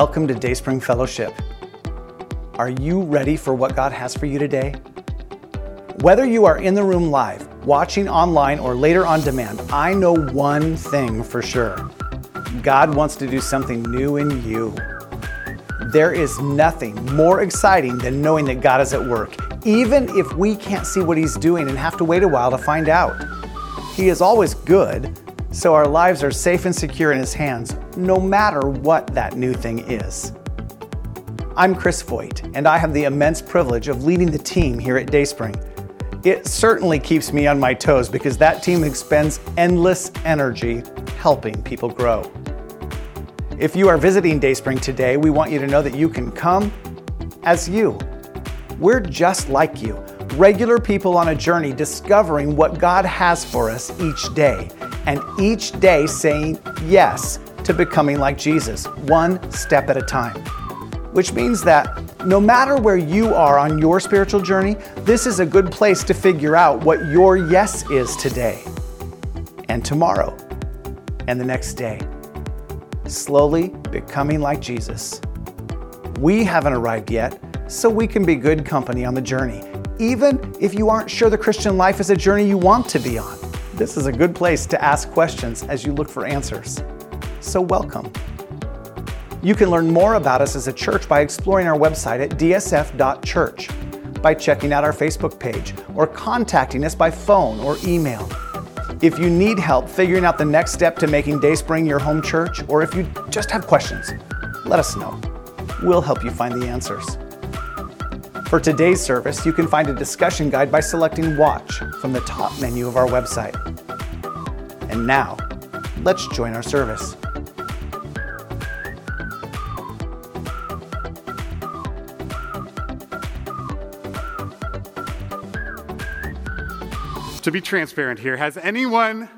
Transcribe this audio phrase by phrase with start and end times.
[0.00, 1.34] Welcome to Dayspring Fellowship.
[2.54, 4.72] Are you ready for what God has for you today?
[6.00, 10.14] Whether you are in the room live, watching online, or later on demand, I know
[10.14, 11.90] one thing for sure
[12.62, 14.74] God wants to do something new in you.
[15.92, 20.56] There is nothing more exciting than knowing that God is at work, even if we
[20.56, 23.22] can't see what He's doing and have to wait a while to find out.
[23.92, 25.14] He is always good,
[25.52, 29.52] so our lives are safe and secure in His hands, no matter what that new
[29.52, 30.32] thing is.
[31.56, 35.10] I'm Chris Voigt, and I have the immense privilege of leading the team here at
[35.10, 35.56] Dayspring.
[36.22, 40.82] It certainly keeps me on my toes because that team expends endless energy
[41.18, 42.30] helping people grow.
[43.58, 46.72] If you are visiting Dayspring today, we want you to know that you can come
[47.42, 47.98] as you.
[48.78, 49.96] We're just like you,
[50.36, 54.70] regular people on a journey discovering what God has for us each day,
[55.06, 60.36] and each day saying yes to becoming like Jesus, one step at a time.
[61.12, 65.46] Which means that no matter where you are on your spiritual journey, this is a
[65.46, 68.62] good place to figure out what your yes is today,
[69.68, 70.36] and tomorrow,
[71.26, 72.00] and the next day.
[73.06, 75.20] Slowly becoming like Jesus.
[76.20, 79.62] We haven't arrived yet, so we can be good company on the journey,
[79.98, 83.18] even if you aren't sure the Christian life is a journey you want to be
[83.18, 83.39] on.
[83.80, 86.84] This is a good place to ask questions as you look for answers.
[87.40, 88.12] So, welcome.
[89.42, 93.70] You can learn more about us as a church by exploring our website at dsf.church,
[94.20, 98.28] by checking out our Facebook page, or contacting us by phone or email.
[99.00, 102.62] If you need help figuring out the next step to making Dayspring your home church,
[102.68, 104.10] or if you just have questions,
[104.66, 105.18] let us know.
[105.82, 107.16] We'll help you find the answers.
[108.50, 112.50] For today's service, you can find a discussion guide by selecting Watch from the top
[112.60, 113.54] menu of our website.
[114.90, 115.36] And now,
[116.02, 117.14] let's join our service.
[127.42, 129.28] to be transparent here, has anyone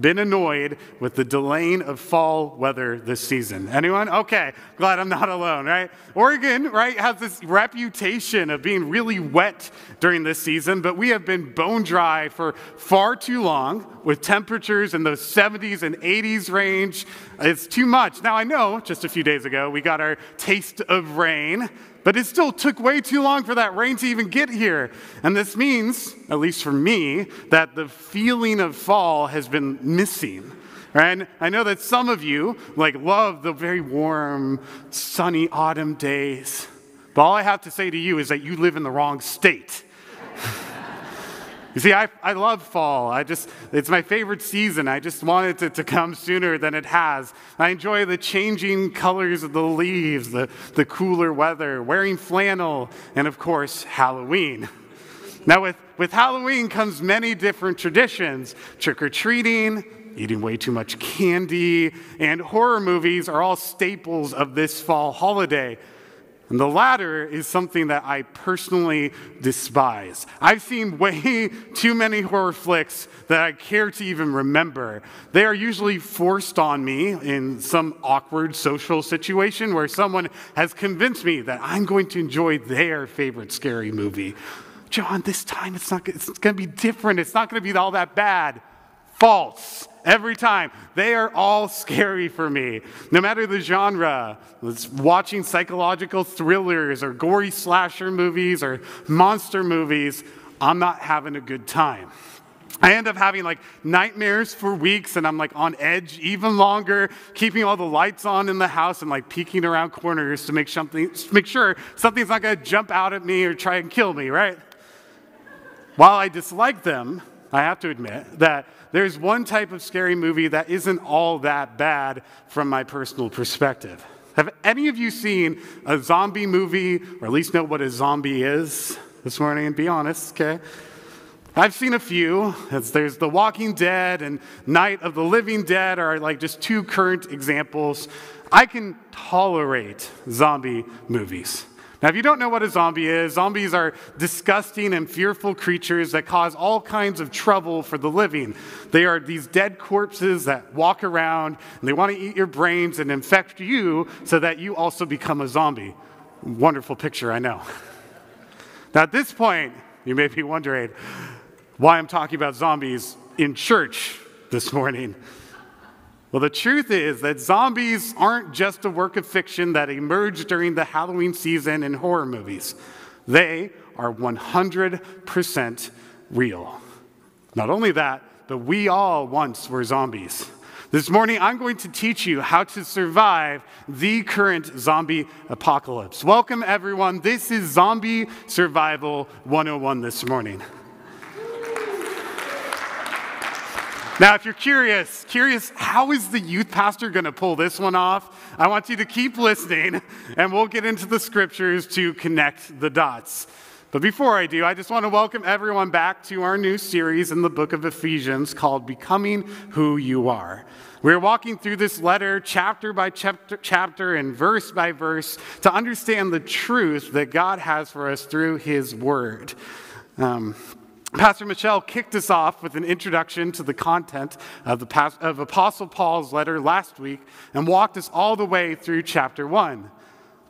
[0.00, 3.68] been annoyed with the delaying of fall weather this season?
[3.68, 4.08] Anyone?
[4.08, 5.90] Okay, glad I'm not alone, right?
[6.14, 9.70] Oregon, right, has this reputation of being really wet
[10.00, 14.94] during this season, but we have been bone dry for far too long with temperatures
[14.94, 17.06] in the 70s and 80s range.
[17.40, 18.22] It's too much.
[18.22, 21.68] Now, I know just a few days ago we got our taste of rain.
[22.06, 24.92] But it still took way too long for that rain to even get here.
[25.24, 30.52] And this means, at least for me, that the feeling of fall has been missing.
[30.94, 36.68] And I know that some of you like love the very warm, sunny autumn days.
[37.12, 39.20] But all I have to say to you is that you live in the wrong
[39.20, 39.82] state.
[41.76, 43.10] You see, I, I love fall.
[43.10, 44.88] I just, it's my favorite season.
[44.88, 47.34] I just wanted it to, to come sooner than it has.
[47.58, 53.28] I enjoy the changing colors of the leaves, the, the cooler weather, wearing flannel, and
[53.28, 54.70] of course, Halloween.
[55.44, 59.84] Now, with, with Halloween comes many different traditions trick or treating,
[60.16, 65.76] eating way too much candy, and horror movies are all staples of this fall holiday.
[66.48, 70.26] And the latter is something that I personally despise.
[70.40, 75.02] I've seen way too many horror flicks that I care to even remember.
[75.32, 81.24] They are usually forced on me in some awkward social situation where someone has convinced
[81.24, 84.34] me that I'm going to enjoy their favorite scary movie.
[84.88, 87.18] John, this time it's not it's going to be different.
[87.18, 88.62] It's not going to be all that bad.
[89.14, 90.70] False every time.
[90.94, 92.80] They are all scary for me.
[93.10, 100.24] No matter the genre, it's watching psychological thrillers or gory slasher movies or monster movies,
[100.60, 102.10] I'm not having a good time.
[102.80, 107.10] I end up having like nightmares for weeks and I'm like on edge even longer,
[107.34, 110.68] keeping all the lights on in the house and like peeking around corners to make
[110.68, 114.12] something make sure something's not going to jump out at me or try and kill
[114.12, 114.58] me, right?
[115.96, 117.22] While I dislike them,
[117.52, 121.78] I have to admit that there's one type of scary movie that isn't all that
[121.78, 124.04] bad from my personal perspective.
[124.34, 128.42] Have any of you seen a zombie movie, or at least know what a zombie
[128.42, 129.72] is this morning?
[129.72, 130.62] Be honest, okay?
[131.58, 132.54] I've seen a few.
[132.70, 137.32] There's The Walking Dead and Night of the Living Dead are like just two current
[137.32, 138.08] examples.
[138.52, 141.64] I can tolerate zombie movies.
[142.02, 146.12] Now, if you don't know what a zombie is, zombies are disgusting and fearful creatures
[146.12, 148.54] that cause all kinds of trouble for the living.
[148.90, 152.98] They are these dead corpses that walk around and they want to eat your brains
[152.98, 155.94] and infect you so that you also become a zombie.
[156.42, 157.62] Wonderful picture, I know.
[158.94, 159.72] Now, at this point,
[160.04, 160.90] you may be wondering
[161.78, 164.18] why I'm talking about zombies in church
[164.50, 165.14] this morning.
[166.32, 170.74] Well, the truth is that zombies aren't just a work of fiction that emerged during
[170.74, 172.74] the Halloween season in horror movies.
[173.28, 175.90] They are 100%
[176.30, 176.80] real.
[177.54, 180.50] Not only that, but we all once were zombies.
[180.90, 186.22] This morning, I'm going to teach you how to survive the current zombie apocalypse.
[186.22, 187.20] Welcome, everyone.
[187.20, 190.62] This is Zombie Survival 101 this morning.
[194.18, 197.94] Now, if you're curious, curious, how is the youth pastor going to pull this one
[197.94, 198.54] off?
[198.58, 200.00] I want you to keep listening,
[200.38, 203.46] and we'll get into the scriptures to connect the dots.
[203.90, 207.30] But before I do, I just want to welcome everyone back to our new series
[207.30, 209.42] in the book of Ephesians called Becoming
[209.72, 210.64] Who You Are.
[211.02, 216.32] We're walking through this letter chapter by chapter, chapter and verse by verse to understand
[216.32, 219.52] the truth that God has for us through His Word.
[220.16, 220.54] Um,
[221.16, 224.36] Pastor Michelle kicked us off with an introduction to the content
[224.66, 227.20] of, the of Apostle Paul's letter last week
[227.54, 229.90] and walked us all the way through chapter 1.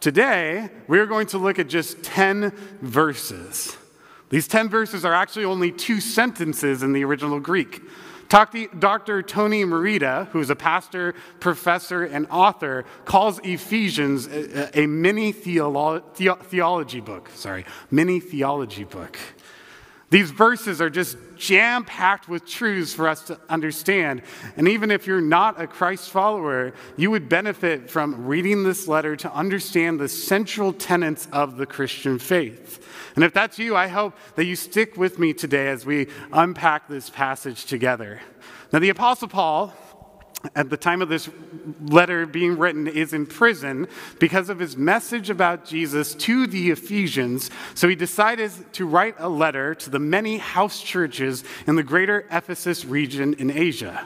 [0.01, 2.51] Today, we're going to look at just 10
[2.83, 3.77] verses.
[4.31, 7.81] These 10 verses are actually only two sentences in the original Greek.
[8.29, 9.23] Dr.
[9.23, 16.03] Tony Merida, who is a pastor, professor, and author, calls Ephesians a, a mini theolo-
[16.43, 17.31] theology book.
[17.35, 19.17] Sorry, mini theology book.
[20.09, 24.23] These verses are just jam packed with truths for us to understand.
[24.57, 29.17] And even if you're not a Christ follower, you would benefit from reading this letter
[29.17, 32.87] to understand the central tenets of the Christian faith.
[33.17, 36.87] And if that's you, I hope that you stick with me today as we unpack
[36.87, 38.21] this passage together.
[38.73, 39.75] Now, the Apostle Paul
[40.55, 41.29] at the time of this
[41.83, 43.89] letter being written, is in prison
[44.19, 47.51] because of his message about Jesus to the Ephesians.
[47.75, 52.27] So he decided to write a letter to the many house churches in the greater
[52.31, 54.05] Ephesus region in Asia.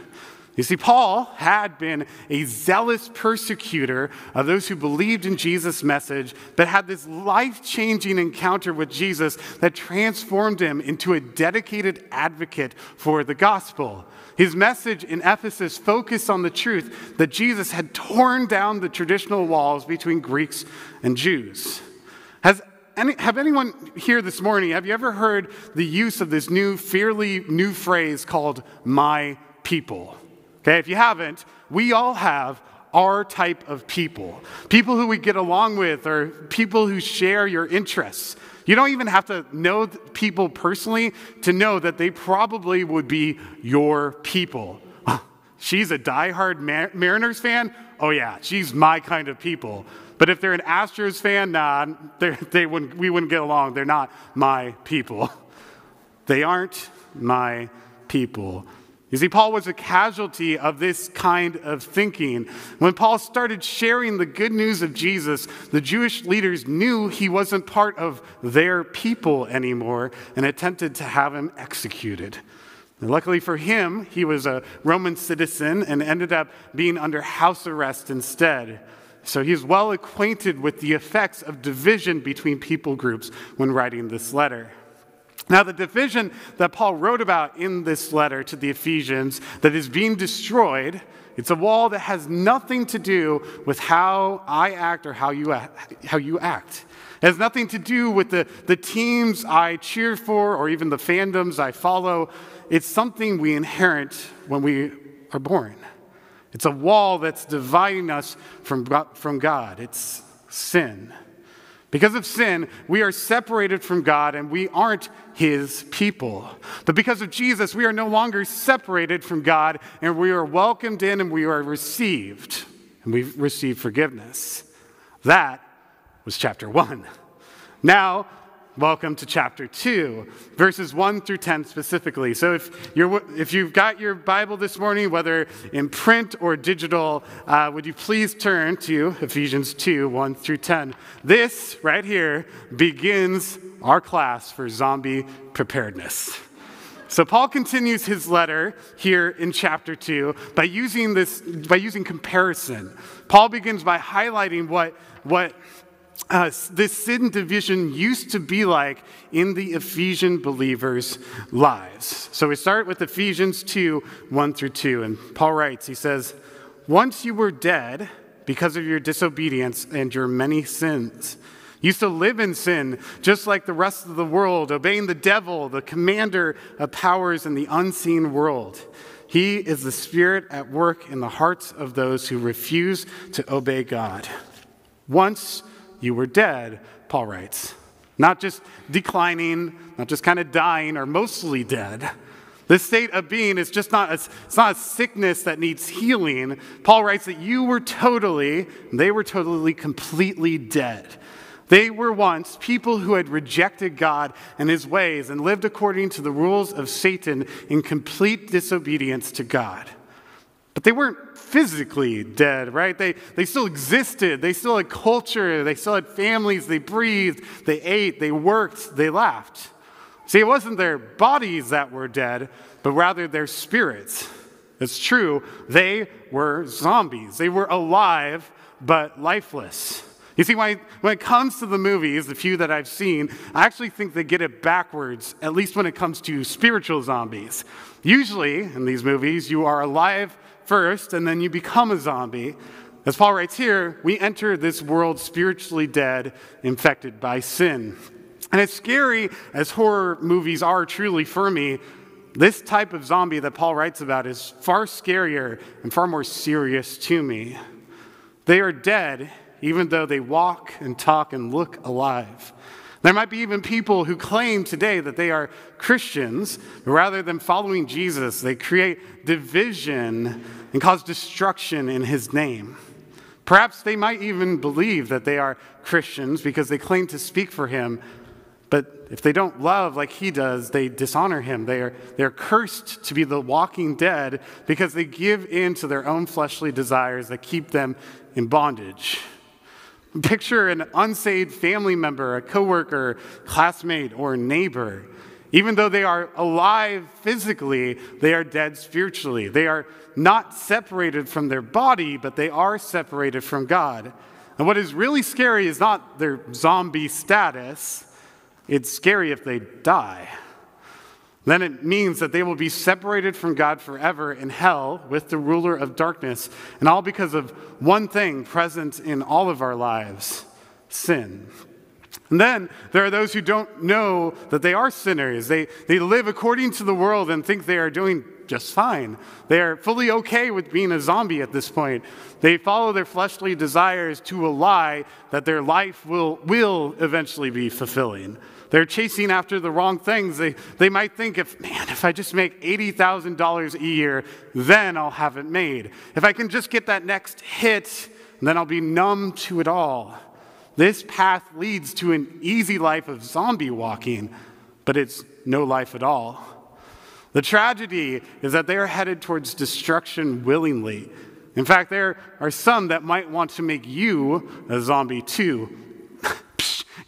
[0.60, 6.34] You see, Paul had been a zealous persecutor of those who believed in Jesus' message,
[6.54, 12.74] but had this life changing encounter with Jesus that transformed him into a dedicated advocate
[12.98, 14.04] for the gospel.
[14.36, 19.46] His message in Ephesus focused on the truth that Jesus had torn down the traditional
[19.46, 20.66] walls between Greeks
[21.02, 21.80] and Jews.
[22.42, 22.60] Has
[22.98, 26.76] any, have anyone here this morning, have you ever heard the use of this new,
[26.76, 30.18] fairly new phrase called my people?
[30.60, 32.60] Okay, if you haven't, we all have
[32.92, 34.40] our type of people.
[34.68, 38.36] People who we get along with, or people who share your interests.
[38.66, 41.12] You don't even have to know people personally
[41.42, 44.80] to know that they probably would be your people.
[45.58, 47.74] she's a diehard Mar- Mariners fan?
[47.98, 49.86] Oh, yeah, she's my kind of people.
[50.18, 51.86] But if they're an Astros fan, nah,
[52.18, 53.74] they wouldn't, we wouldn't get along.
[53.74, 55.30] They're not my people.
[56.26, 57.70] They aren't my
[58.06, 58.64] people.
[59.10, 62.44] You see, Paul was a casualty of this kind of thinking.
[62.78, 67.66] When Paul started sharing the good news of Jesus, the Jewish leaders knew he wasn't
[67.66, 72.38] part of their people anymore and attempted to have him executed.
[73.00, 77.66] And luckily for him, he was a Roman citizen and ended up being under house
[77.66, 78.78] arrest instead.
[79.24, 84.32] So he's well acquainted with the effects of division between people groups when writing this
[84.32, 84.70] letter.
[85.50, 89.88] Now, the division that Paul wrote about in this letter to the Ephesians that is
[89.88, 91.02] being destroyed,
[91.36, 95.52] it's a wall that has nothing to do with how I act or how you
[95.52, 96.04] act.
[96.04, 96.84] How you act.
[97.20, 100.96] It has nothing to do with the, the teams I cheer for or even the
[100.96, 102.30] fandoms I follow.
[102.70, 104.14] It's something we inherit
[104.46, 104.92] when we
[105.32, 105.74] are born.
[106.52, 109.80] It's a wall that's dividing us from, from God.
[109.80, 111.12] It's sin.
[111.90, 116.48] Because of sin, we are separated from God and we aren't his people.
[116.84, 121.02] But because of Jesus, we are no longer separated from God and we are welcomed
[121.02, 122.64] in and we are received.
[123.02, 124.62] And we've received forgiveness.
[125.24, 125.62] That
[126.24, 127.06] was chapter one.
[127.82, 128.26] Now,
[128.80, 132.32] welcome to chapter 2, verses 1 through 10 specifically.
[132.32, 137.22] So if, you're, if you've got your Bible this morning, whether in print or digital,
[137.46, 140.94] uh, would you please turn to Ephesians 2, 1 through 10.
[141.22, 146.40] This right here begins our class for zombie preparedness.
[147.08, 152.96] So Paul continues his letter here in chapter 2 by using this by using comparison.
[153.28, 154.94] Paul begins by highlighting what
[155.24, 155.52] what
[156.30, 161.18] uh, this sin division used to be like in the Ephesian believers'
[161.50, 162.28] lives.
[162.32, 165.02] So we start with Ephesians 2 1 through 2.
[165.02, 166.34] And Paul writes, he says,
[166.86, 168.08] Once you were dead
[168.46, 171.36] because of your disobedience and your many sins.
[171.80, 175.14] You used to live in sin just like the rest of the world, obeying the
[175.14, 178.80] devil, the commander of powers in the unseen world.
[179.26, 183.84] He is the Spirit at work in the hearts of those who refuse to obey
[183.84, 184.28] God.
[185.08, 185.62] Once
[186.00, 187.74] you were dead, Paul writes.
[188.18, 192.10] Not just declining, not just kind of dying, or mostly dead.
[192.68, 196.60] This state of being is just not a, it's not a sickness that needs healing.
[196.84, 201.06] Paul writes that you were totally, they were totally, completely dead.
[201.66, 206.22] They were once people who had rejected God and his ways and lived according to
[206.22, 209.88] the rules of Satan in complete disobedience to God.
[210.74, 212.96] But they weren't physically dead, right?
[212.96, 214.40] They, they still existed.
[214.40, 215.64] They still had culture.
[215.64, 216.66] They still had families.
[216.66, 217.44] They breathed.
[217.66, 218.20] They ate.
[218.20, 218.96] They worked.
[218.96, 219.70] They laughed.
[220.26, 222.50] See, it wasn't their bodies that were dead,
[222.84, 224.28] but rather their spirits.
[224.78, 227.36] It's true, they were zombies.
[227.36, 230.04] They were alive, but lifeless.
[230.36, 233.66] You see, when, when it comes to the movies, the few that I've seen, I
[233.66, 237.64] actually think they get it backwards, at least when it comes to spiritual zombies.
[238.02, 240.36] Usually, in these movies, you are alive
[240.70, 242.54] first and then you become a zombie.
[243.04, 247.96] As Paul writes here, we enter this world spiritually dead, infected by sin.
[248.52, 251.80] And as scary as horror movies are truly for me,
[252.34, 256.96] this type of zombie that Paul writes about is far scarier and far more serious
[256.98, 257.58] to me.
[258.44, 259.28] They are dead
[259.62, 262.52] even though they walk and talk and look alive.
[263.02, 267.86] There might be even people who claim today that they are Christians, rather than following
[267.86, 272.76] Jesus, they create division and cause destruction in his name.
[273.44, 277.66] Perhaps they might even believe that they are Christians because they claim to speak for
[277.66, 278.00] him,
[278.70, 281.66] but if they don't love like he does, they dishonor him.
[281.66, 286.06] They are, they're cursed to be the walking dead because they give in to their
[286.06, 287.96] own fleshly desires that keep them
[288.36, 289.18] in bondage.
[290.22, 295.04] Picture an unsaved family member, a coworker, classmate, or neighbor.
[295.52, 299.48] Even though they are alive physically, they are dead spiritually.
[299.48, 304.12] They are not separated from their body, but they are separated from God.
[304.58, 308.04] And what is really scary is not their zombie status,
[308.68, 310.28] it's scary if they die
[311.50, 315.38] then it means that they will be separated from God forever in hell with the
[315.38, 320.44] ruler of darkness, and all because of one thing present in all of our lives
[320.88, 321.48] sin.
[322.30, 325.48] And then there are those who don't know that they are sinners.
[325.48, 329.16] They, they live according to the world and think they are doing just fine.
[329.48, 332.04] They are fully okay with being a zombie at this point.
[332.40, 337.68] They follow their fleshly desires to a lie that their life will, will eventually be
[337.68, 338.38] fulfilling.
[338.70, 340.38] They're chasing after the wrong things.
[340.38, 344.24] They, they might think, if, man, if I just make $80,000 a year,
[344.54, 345.90] then I'll have it made.
[346.14, 348.08] If I can just get that next hit,
[348.40, 350.16] then I'll be numb to it all.
[350.76, 354.34] This path leads to an easy life of zombie walking,
[354.84, 356.42] but it's no life at all.
[357.32, 361.10] The tragedy is that they are headed towards destruction willingly.
[361.56, 365.76] In fact, there are some that might want to make you a zombie too.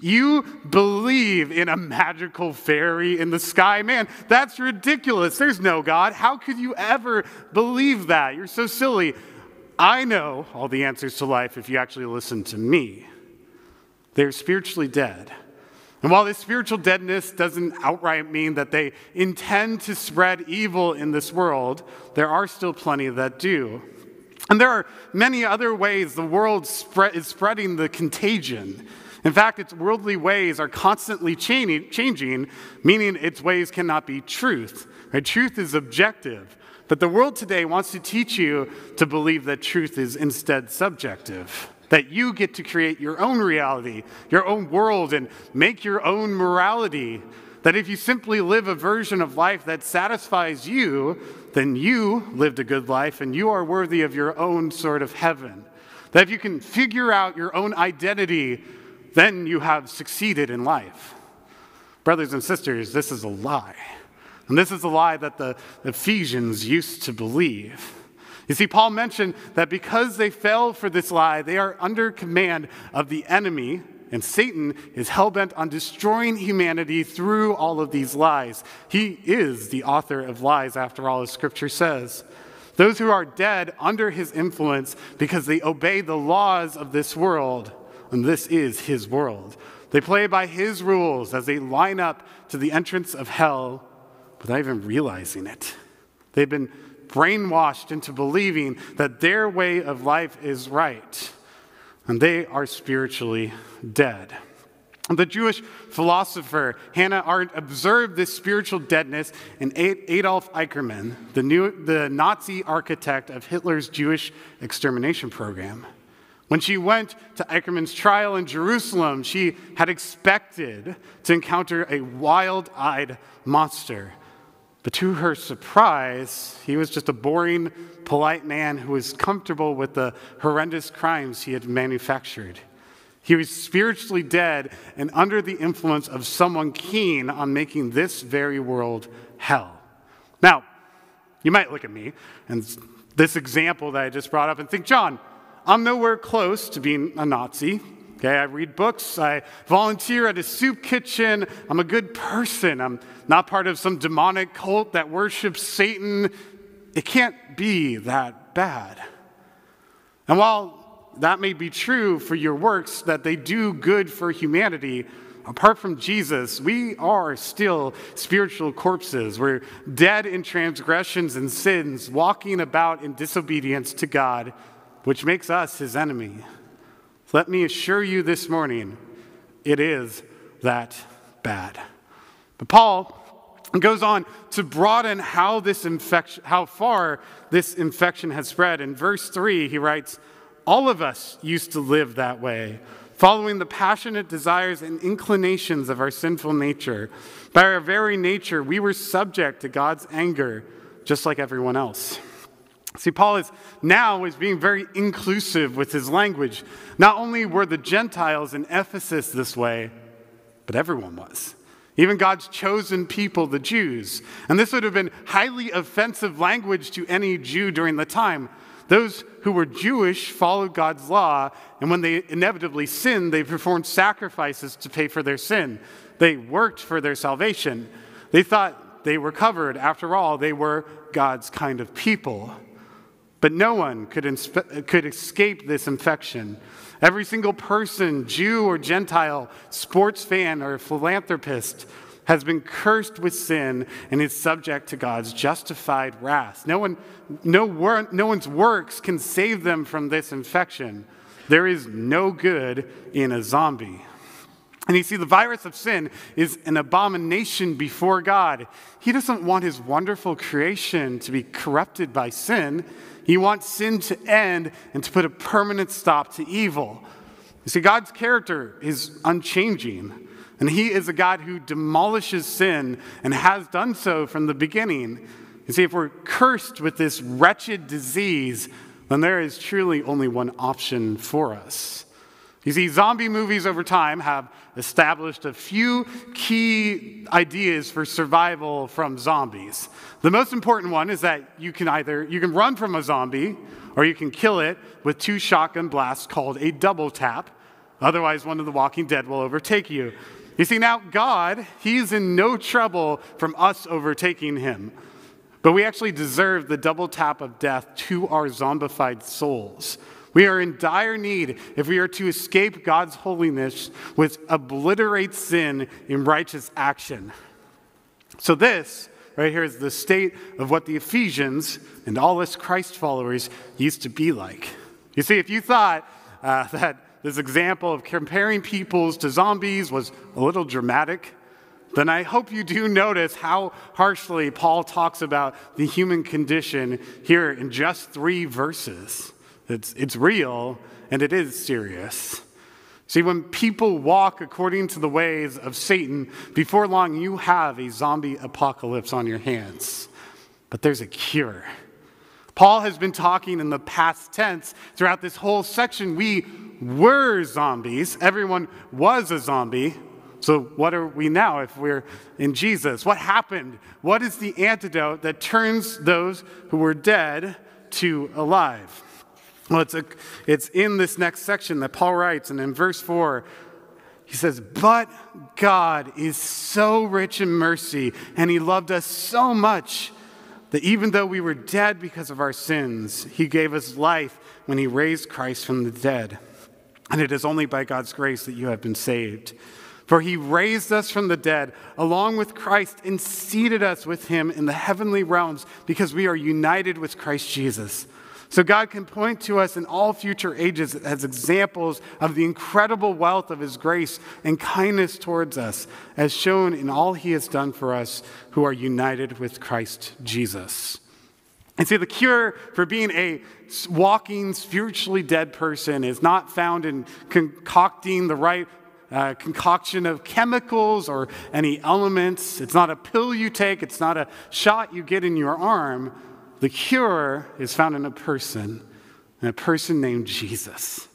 [0.01, 3.83] You believe in a magical fairy in the sky.
[3.83, 5.39] Man, that's ridiculous.
[5.39, 6.13] There's no God.
[6.13, 8.35] How could you ever believe that?
[8.35, 9.15] You're so silly.
[9.79, 13.07] I know all the answers to life if you actually listen to me.
[14.15, 15.33] They're spiritually dead.
[16.03, 21.13] And while this spiritual deadness doesn't outright mean that they intend to spread evil in
[21.13, 21.83] this world,
[22.15, 23.83] there are still plenty that do.
[24.51, 28.87] And there are many other ways the world spread, is spreading the contagion.
[29.25, 32.49] In fact, its worldly ways are constantly changing,
[32.83, 34.89] meaning its ways cannot be truth.
[35.13, 35.25] Right?
[35.25, 36.57] Truth is objective.
[36.89, 41.71] But the world today wants to teach you to believe that truth is instead subjective,
[41.93, 46.33] that you get to create your own reality, your own world, and make your own
[46.33, 47.21] morality.
[47.65, 51.21] That if you simply live a version of life that satisfies you,
[51.53, 55.13] then you lived a good life and you are worthy of your own sort of
[55.13, 55.67] heaven.
[56.13, 58.63] That if you can figure out your own identity
[59.15, 61.13] then you have succeeded in life.
[62.03, 63.77] Brothers and sisters, this is a lie.
[64.49, 68.02] And this is a lie that the Ephesians used to believe.
[68.49, 72.69] You see, Paul mentioned that because they fell for this lie, they are under command
[72.93, 78.15] of the enemy, and Satan is hell bent on destroying humanity through all of these
[78.15, 78.65] lies.
[78.89, 82.25] He is the author of lies, after all, as scripture says.
[82.77, 87.73] Those who are dead under his influence because they obey the laws of this world
[88.13, 89.57] and this is his world.
[89.91, 93.85] They play by his rules as they line up to the entrance of hell
[94.41, 95.75] without even realizing it.
[96.33, 96.71] They've been
[97.09, 101.33] brainwashed into believing that their way of life is right,
[102.07, 103.53] and they are spiritually
[103.93, 104.35] dead.
[105.09, 112.09] The Jewish philosopher Hannah Arendt observed this spiritual deadness in Adolf Eichmann, the, new, the
[112.09, 115.87] Nazi architect of Hitler's Jewish extermination program.
[116.49, 122.71] When she went to Eichmann's trial in Jerusalem, she had expected to encounter a wild
[122.77, 124.13] eyed monster.
[124.83, 127.71] But to her surprise, he was just a boring,
[128.05, 132.59] polite man who was comfortable with the horrendous crimes he had manufactured.
[133.23, 138.59] He was spiritually dead and under the influence of someone keen on making this very
[138.59, 139.07] world
[139.39, 139.79] hell.
[140.43, 140.65] Now,
[141.45, 142.13] you might look at me
[142.49, 142.67] and
[143.15, 145.21] this example that I just brought up and think, John,
[145.65, 147.81] I'm nowhere close to being a Nazi.
[148.25, 153.01] Okay, I read books, I volunteer at a soup kitchen, I'm a good person, I'm
[153.27, 156.31] not part of some demonic cult that worships Satan.
[156.95, 159.03] It can't be that bad.
[160.29, 165.05] And while that may be true for your works, that they do good for humanity.
[165.45, 169.41] Apart from Jesus, we are still spiritual corpses.
[169.41, 169.63] We're
[169.93, 174.53] dead in transgressions and sins, walking about in disobedience to God,
[175.03, 176.37] which makes us his enemy.
[177.33, 178.99] Let me assure you this morning,
[179.65, 180.23] it is
[180.61, 180.95] that
[181.43, 181.81] bad.
[182.59, 183.19] But Paul
[183.73, 187.21] goes on to broaden how this infection, how far
[187.51, 188.83] this infection has spread.
[188.83, 190.19] In verse 3, he writes,
[190.67, 192.81] all of us used to live that way,
[193.15, 197.09] following the passionate desires and inclinations of our sinful nature.
[197.55, 200.65] By our very nature, we were subject to God's anger,
[201.05, 202.19] just like everyone else.
[202.97, 206.63] See, Paul is now is being very inclusive with his language.
[206.99, 209.91] Not only were the Gentiles in Ephesus this way,
[210.67, 211.55] but everyone was.
[211.97, 214.23] Even God's chosen people, the Jews.
[214.49, 218.49] And this would have been highly offensive language to any Jew during the time.
[218.89, 224.77] Those who were Jewish followed God's law, and when they inevitably sinned, they performed sacrifices
[224.77, 225.81] to pay for their sin.
[226.19, 227.89] They worked for their salvation.
[228.33, 229.77] They thought they were covered.
[229.77, 232.55] After all, they were God's kind of people.
[233.43, 236.57] But no one could, inspe- could escape this infection.
[237.03, 241.87] Every single person, Jew or Gentile, sports fan or philanthropist,
[242.27, 246.69] has been cursed with sin and is subject to God's justified wrath.
[246.69, 246.97] No, one,
[247.43, 251.05] no, wor- no one's works can save them from this infection.
[251.49, 254.03] There is no good in a zombie.
[254.89, 258.67] And you see, the virus of sin is an abomination before God.
[258.99, 262.85] He doesn't want his wonderful creation to be corrupted by sin.
[263.25, 267.01] He wants sin to end and to put a permanent stop to evil.
[267.65, 270.29] You see, God's character is unchanging.
[270.59, 275.29] And he is a God who demolishes sin and has done so from the beginning.
[275.67, 278.69] You see, if we're cursed with this wretched disease,
[279.09, 282.05] then there is truly only one option for us.
[282.65, 289.19] You see, zombie movies over time have established a few key ideas for survival from
[289.19, 289.89] zombies.
[290.23, 293.57] The most important one is that you can either you can run from a zombie
[293.97, 297.51] or you can kill it with two shotgun blasts called a double tap.
[298.01, 300.13] Otherwise, one of the walking dead will overtake you.
[300.57, 304.93] You see, now God, He's in no trouble from us overtaking Him.
[305.63, 309.99] But we actually deserve the double tap of death to our zombified souls.
[310.35, 315.89] We are in dire need if we are to escape God's holiness, which obliterates sin
[316.09, 317.33] in righteous action.
[318.39, 322.97] So, this right here is the state of what the Ephesians and all us Christ
[322.97, 324.69] followers used to be like.
[325.15, 326.09] You see, if you thought
[326.43, 331.35] uh, that this example of comparing peoples to zombies was a little dramatic,
[331.95, 337.53] then I hope you do notice how harshly Paul talks about the human condition here
[337.53, 339.32] in just three verses.
[339.69, 340.79] It's, it's real
[341.11, 342.43] and it is serious.
[343.07, 347.91] See, when people walk according to the ways of Satan, before long you have a
[347.91, 350.09] zombie apocalypse on your hands.
[350.71, 351.65] But there's a cure.
[352.55, 356.17] Paul has been talking in the past tense throughout this whole section.
[356.17, 356.47] We
[356.81, 359.95] were zombies, everyone was a zombie.
[360.41, 362.05] So, what are we now if we're
[362.39, 363.07] in Jesus?
[363.07, 363.79] What happened?
[364.01, 367.57] What is the antidote that turns those who were dead
[367.91, 369.03] to alive?
[369.73, 370.05] Well, it's, a,
[370.47, 373.43] it's in this next section that Paul writes, and in verse 4,
[374.27, 375.09] he says, But
[375.57, 380.13] God is so rich in mercy, and he loved us so much
[380.73, 384.77] that even though we were dead because of our sins, he gave us life when
[384.77, 386.39] he raised Christ from the dead.
[387.11, 389.55] And it is only by God's grace that you have been saved.
[390.05, 394.51] For he raised us from the dead along with Christ and seated us with him
[394.51, 398.07] in the heavenly realms because we are united with Christ Jesus
[398.53, 403.15] So God can point to us in all future ages as examples of the incredible
[403.15, 405.87] wealth of his grace and kindness towards us,
[406.19, 411.01] as shown in all he has done for us who are united with Christ Jesus.
[411.79, 413.41] And see, the cure for being a
[413.89, 418.69] walking, spiritually dead person is not found in concocting the right
[419.11, 422.61] uh, concoction of chemicals or any elements.
[422.61, 426.13] It's not a pill you take, it's not a shot you get in your arm.
[426.63, 428.87] The cure is found in a person,
[429.43, 431.09] in a person named Jesus.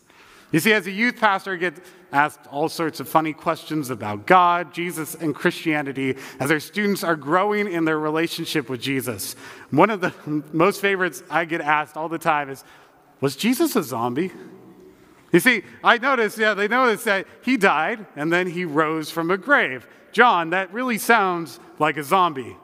[0.52, 1.74] You see, as a youth pastor, I get
[2.12, 7.16] asked all sorts of funny questions about God, Jesus, and Christianity as our students are
[7.16, 9.38] growing in their relationship with Jesus.
[9.72, 10.14] One of the
[10.52, 12.66] most favorites I get asked all the time is
[13.22, 14.34] Was Jesus a zombie?
[15.32, 19.32] You see, I noticed, yeah, they noticed that he died and then he rose from
[19.32, 19.88] a grave.
[20.12, 22.58] John, that really sounds like a zombie.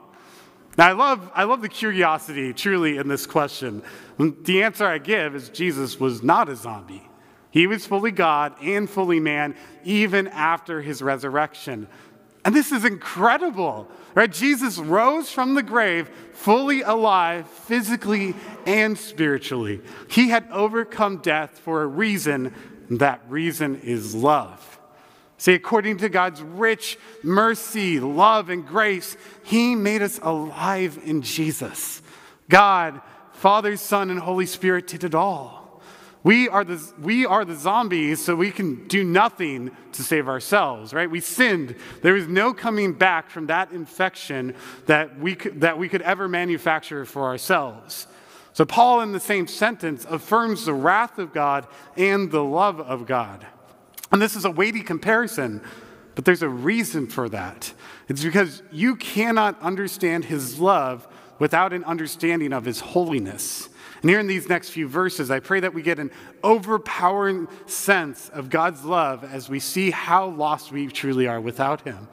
[0.76, 3.82] Now, I love, I love the curiosity truly in this question.
[4.18, 7.08] The answer I give is Jesus was not a zombie.
[7.50, 11.86] He was fully God and fully man, even after his resurrection.
[12.44, 14.30] And this is incredible, right?
[14.30, 18.34] Jesus rose from the grave fully alive, physically
[18.66, 19.80] and spiritually.
[20.10, 22.52] He had overcome death for a reason,
[22.88, 24.73] and that reason is love.
[25.44, 32.00] See, according to God's rich mercy, love, and grace, He made us alive in Jesus.
[32.48, 33.02] God,
[33.34, 35.82] Father, Son, and Holy Spirit did it all.
[36.22, 40.94] We are, the, we are the zombies, so we can do nothing to save ourselves,
[40.94, 41.10] right?
[41.10, 41.76] We sinned.
[42.00, 44.54] There is no coming back from that infection
[44.86, 48.06] that we could, that we could ever manufacture for ourselves.
[48.54, 51.66] So, Paul, in the same sentence, affirms the wrath of God
[51.98, 53.46] and the love of God.
[54.14, 55.60] And this is a weighty comparison,
[56.14, 57.72] but there's a reason for that.
[58.08, 61.08] It's because you cannot understand his love
[61.40, 63.68] without an understanding of his holiness.
[64.02, 66.12] And here in these next few verses, I pray that we get an
[66.44, 72.06] overpowering sense of God's love as we see how lost we truly are without him.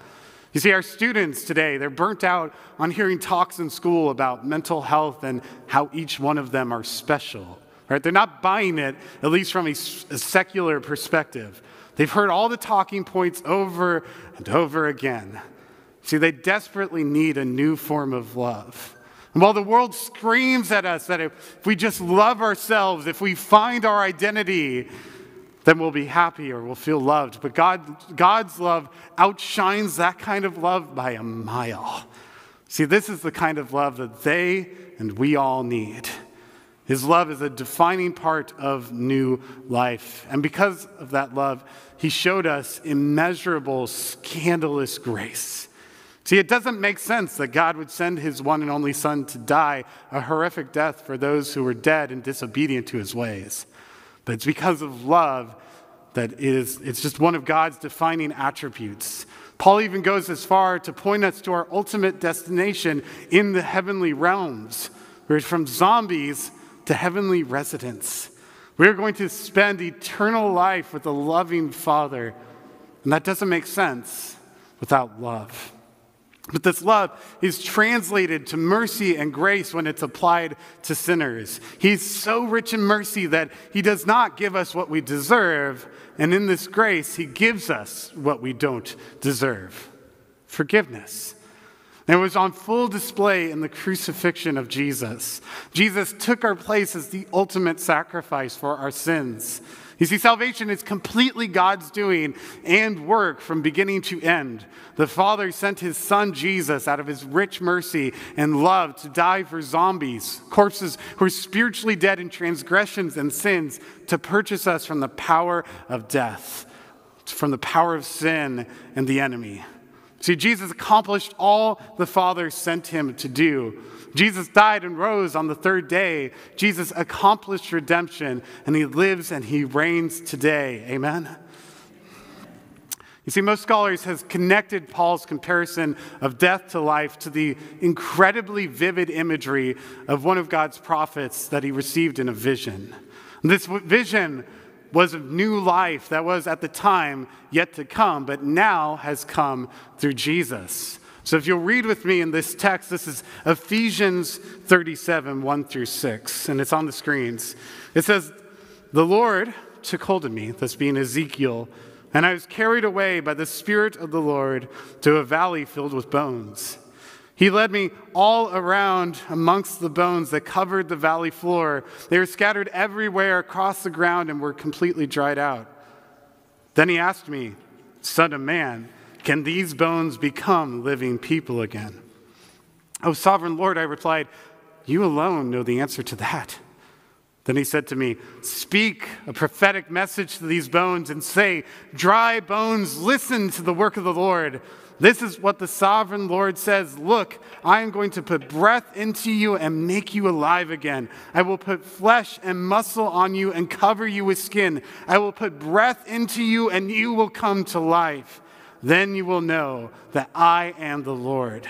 [0.54, 4.82] You see, our students today, they're burnt out on hearing talks in school about mental
[4.82, 7.60] health and how each one of them are special.
[7.90, 8.02] Right?
[8.02, 11.62] They're not buying it, at least from a, a secular perspective.
[11.96, 14.04] They've heard all the talking points over
[14.38, 15.42] and over again.
[16.04, 18.96] See, they desperately need a new form of love.
[19.34, 23.36] And while the world screams at us that if we just love ourselves, if we
[23.36, 24.90] find our identity,
[25.64, 27.40] then we'll be happy or we'll feel loved.
[27.40, 32.06] But God, God's love outshines that kind of love by a mile.
[32.68, 36.10] See, this is the kind of love that they and we all need.
[36.86, 40.26] His love is a defining part of new life.
[40.30, 41.64] And because of that love,
[41.98, 45.68] he showed us immeasurable, scandalous grace.
[46.24, 49.38] See, it doesn't make sense that God would send his one and only Son to
[49.38, 53.66] die a horrific death for those who were dead and disobedient to his ways.
[54.26, 55.56] But it's because of love
[56.14, 59.26] that it is, it's just one of God's defining attributes.
[59.58, 64.14] Paul even goes as far to point us to our ultimate destination in the heavenly
[64.14, 64.90] realms,
[65.28, 66.52] where from zombies
[66.92, 68.30] to heavenly residence.
[68.78, 72.36] We're going to spend eternal life with a loving Father.
[73.06, 74.36] And that doesn't make sense
[74.82, 75.72] without love.
[76.52, 81.62] But this love is translated to mercy and grace when it's applied to sinners.
[81.80, 85.88] He's so rich in mercy that he does not give us what we deserve.
[86.18, 89.90] And in this grace, he gives us what we don't deserve
[90.46, 91.36] forgiveness.
[92.08, 95.40] It was on full display in the crucifixion of Jesus.
[95.72, 99.62] Jesus took our place as the ultimate sacrifice for our sins.
[100.02, 102.34] You see, salvation is completely God's doing
[102.64, 104.66] and work from beginning to end.
[104.96, 109.44] The Father sent his Son Jesus out of his rich mercy and love to die
[109.44, 115.02] for zombies, corpses who are spiritually dead in transgressions and sins, to purchase us from
[115.02, 116.66] the power of death,
[117.28, 119.64] from the power of sin and the enemy.
[120.22, 123.84] See, Jesus accomplished all the Father sent him to do.
[124.14, 126.32] Jesus died and rose on the third day.
[126.56, 130.86] Jesus accomplished redemption, and he lives and he reigns today.
[130.90, 131.38] Amen.
[133.26, 138.68] You see, most scholars have connected Paul's comparison of death to life to the incredibly
[138.68, 139.76] vivid imagery
[140.08, 142.94] of one of God's prophets that he received in a vision.
[143.44, 144.46] This vision
[144.94, 149.70] was new life that was at the time yet to come, but now has come
[149.98, 151.00] through Jesus.
[151.24, 155.86] So if you'll read with me in this text, this is Ephesians 37, 1 through
[155.86, 157.56] 6, and it's on the screens.
[157.94, 158.34] It says,
[158.92, 161.70] The Lord took hold of me, this being Ezekiel,
[162.14, 164.68] and I was carried away by the Spirit of the Lord
[165.02, 166.78] to a valley filled with bones.
[167.42, 171.84] He led me all around amongst the bones that covered the valley floor.
[172.08, 175.66] They were scattered everywhere across the ground and were completely dried out.
[176.76, 177.56] Then he asked me,
[178.02, 178.90] Son of man,
[179.24, 182.04] can these bones become living people again?
[183.02, 184.28] Oh, sovereign Lord, I replied,
[184.86, 186.60] You alone know the answer to that.
[187.46, 191.64] Then he said to me, Speak a prophetic message to these bones and say,
[191.96, 194.62] Dry bones, listen to the work of the Lord.
[195.02, 199.32] This is what the sovereign Lord says Look, I am going to put breath into
[199.32, 201.10] you and make you alive again.
[201.34, 204.84] I will put flesh and muscle on you and cover you with skin.
[205.08, 208.42] I will put breath into you and you will come to life.
[208.84, 211.68] Then you will know that I am the Lord.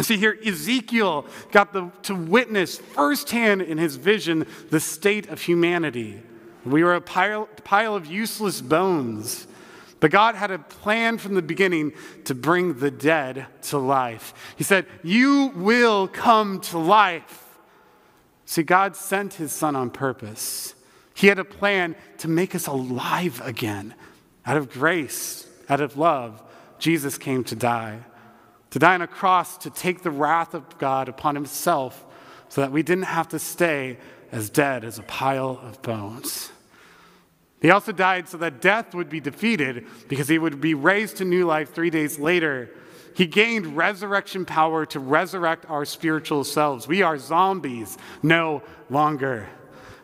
[0.00, 6.22] See, here Ezekiel got the, to witness firsthand in his vision the state of humanity.
[6.64, 9.48] We were a pile, pile of useless bones.
[10.00, 11.92] But God had a plan from the beginning
[12.24, 14.34] to bring the dead to life.
[14.56, 17.58] He said, You will come to life.
[18.44, 20.74] See, God sent his son on purpose.
[21.14, 23.94] He had a plan to make us alive again.
[24.44, 26.42] Out of grace, out of love,
[26.78, 28.00] Jesus came to die.
[28.70, 32.04] To die on a cross to take the wrath of God upon himself
[32.48, 33.98] so that we didn't have to stay
[34.30, 36.52] as dead as a pile of bones.
[37.60, 41.24] He also died so that death would be defeated because he would be raised to
[41.24, 42.70] new life three days later.
[43.14, 46.86] He gained resurrection power to resurrect our spiritual selves.
[46.86, 49.48] We are zombies no longer.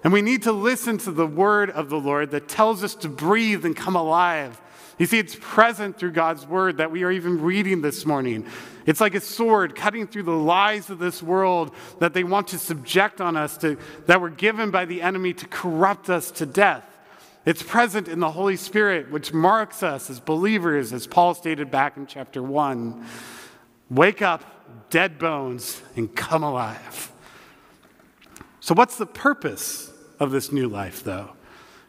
[0.02, 3.08] And we need to listen to the word of the Lord that tells us to
[3.08, 4.60] breathe and come alive.
[4.98, 8.46] You see, it's present through God's word that we are even reading this morning.
[8.86, 12.58] It's like a sword cutting through the lies of this world that they want to
[12.58, 16.91] subject on us, to, that were given by the enemy to corrupt us to death.
[17.44, 21.96] It's present in the Holy Spirit, which marks us as believers, as Paul stated back
[21.96, 23.04] in chapter 1.
[23.90, 24.44] Wake up,
[24.90, 27.10] dead bones, and come alive.
[28.60, 31.30] So, what's the purpose of this new life, though?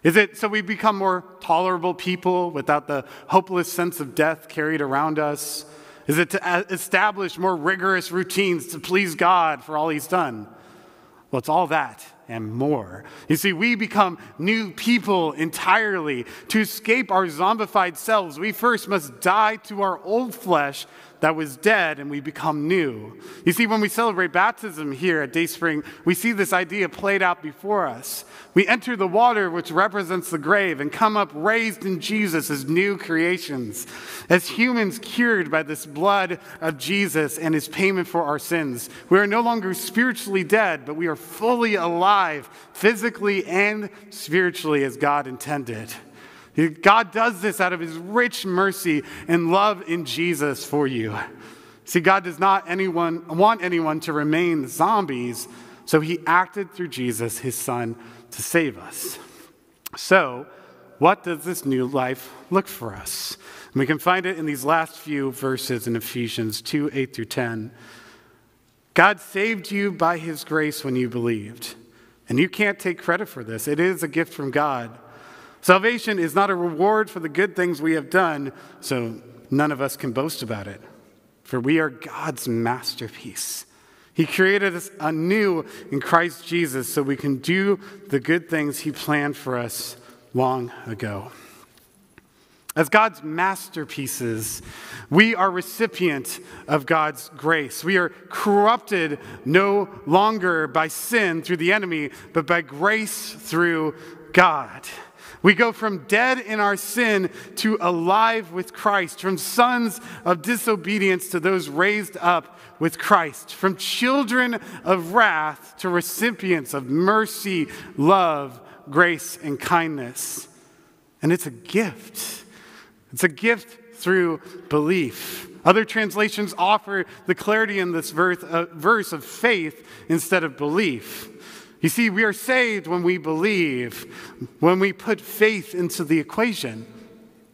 [0.01, 4.81] Is it so we become more tolerable people without the hopeless sense of death carried
[4.81, 5.65] around us?
[6.07, 10.47] Is it to establish more rigorous routines to please God for all He's done?
[11.29, 13.03] Well, it's all that and more.
[13.27, 16.25] You see, we become new people entirely.
[16.49, 20.85] To escape our zombified selves, we first must die to our old flesh
[21.23, 23.17] that was dead and we become new.
[23.45, 27.41] You see, when we celebrate baptism here at Dayspring, we see this idea played out
[27.41, 28.25] before us.
[28.53, 32.65] We enter the water, which represents the grave, and come up raised in Jesus as
[32.65, 33.87] new creations,
[34.27, 38.89] as humans cured by this blood of Jesus and his payment for our sins.
[39.07, 44.97] We are no longer spiritually dead, but we are fully alive, physically and spiritually, as
[44.97, 45.93] God intended.
[46.81, 51.17] God does this out of his rich mercy and love in Jesus for you.
[51.85, 55.47] See, God does not anyone, want anyone to remain zombies,
[55.85, 57.95] so he acted through Jesus, his son,
[58.31, 59.17] to save us.
[59.97, 60.47] So,
[60.99, 63.37] what does this new life look for us?
[63.73, 67.25] And we can find it in these last few verses in Ephesians 2 8 through
[67.25, 67.71] 10.
[68.93, 71.75] God saved you by his grace when you believed.
[72.29, 74.97] And you can't take credit for this, it is a gift from God.
[75.63, 79.79] Salvation is not a reward for the good things we have done, so none of
[79.79, 80.81] us can boast about it.
[81.43, 83.65] For we are God's masterpiece.
[84.13, 88.91] He created us anew in Christ Jesus so we can do the good things He
[88.91, 89.95] planned for us
[90.33, 91.31] long ago.
[92.75, 94.61] As God's masterpieces,
[95.09, 97.85] we are recipient of God's grace.
[97.85, 103.95] We are corrupted no longer by sin through the enemy, but by grace through
[104.33, 104.81] God.
[105.43, 111.29] We go from dead in our sin to alive with Christ, from sons of disobedience
[111.29, 118.59] to those raised up with Christ, from children of wrath to recipients of mercy, love,
[118.89, 120.47] grace, and kindness.
[121.21, 122.45] And it's a gift.
[123.11, 125.49] It's a gift through belief.
[125.65, 128.65] Other translations offer the clarity in this verse, uh,
[129.13, 131.29] of faith instead of belief.
[131.83, 134.03] You see, we are saved when we believe,
[134.61, 136.87] when we put faith into the equation.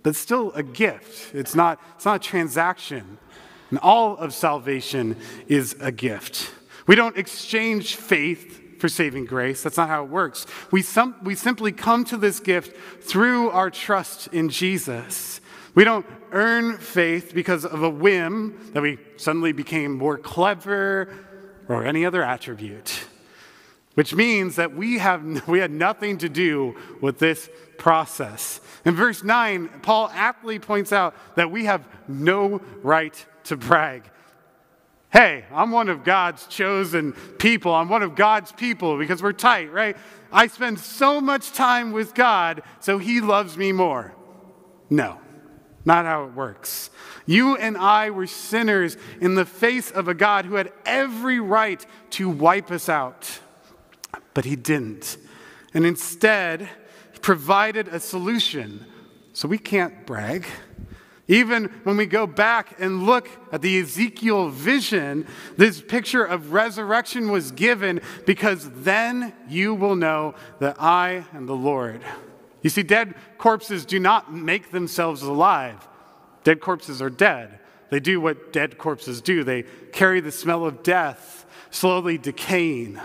[0.04, 1.34] That's still a gift.
[1.34, 3.18] It's not, it's not a transaction.
[3.72, 6.52] And all of salvation is a gift.
[6.86, 9.64] We don't exchange faith for saving grace.
[9.64, 10.46] That's not how it works.
[10.70, 10.84] We,
[11.24, 15.42] we simply come to this gift through our trust in Jesus.
[15.74, 21.12] We don't earn faith because of a whim that we suddenly became more clever
[21.68, 23.09] or any other attribute
[23.96, 28.60] which means that we, have, we had nothing to do with this process.
[28.86, 34.04] In verse 9, Paul aptly points out that we have no right to brag.
[35.12, 37.74] Hey, I'm one of God's chosen people.
[37.74, 39.98] I'm one of God's people because we're tight, right?
[40.32, 44.14] I spend so much time with God, so He loves me more.
[44.90, 45.20] No,
[45.84, 46.92] not how it works.
[47.26, 51.84] You and I were sinners in the face of a God who had every right
[52.12, 53.40] to wipe us out,
[54.34, 55.18] but He didn't.
[55.74, 56.70] And instead,
[57.14, 58.86] He provided a solution.
[59.34, 60.46] So we can't brag.
[61.30, 67.30] Even when we go back and look at the Ezekiel vision, this picture of resurrection
[67.30, 72.02] was given because then you will know that I am the Lord.
[72.64, 75.88] You see, dead corpses do not make themselves alive,
[76.44, 77.60] dead corpses are dead.
[77.92, 83.00] They do what dead corpses do they carry the smell of death, slowly decaying.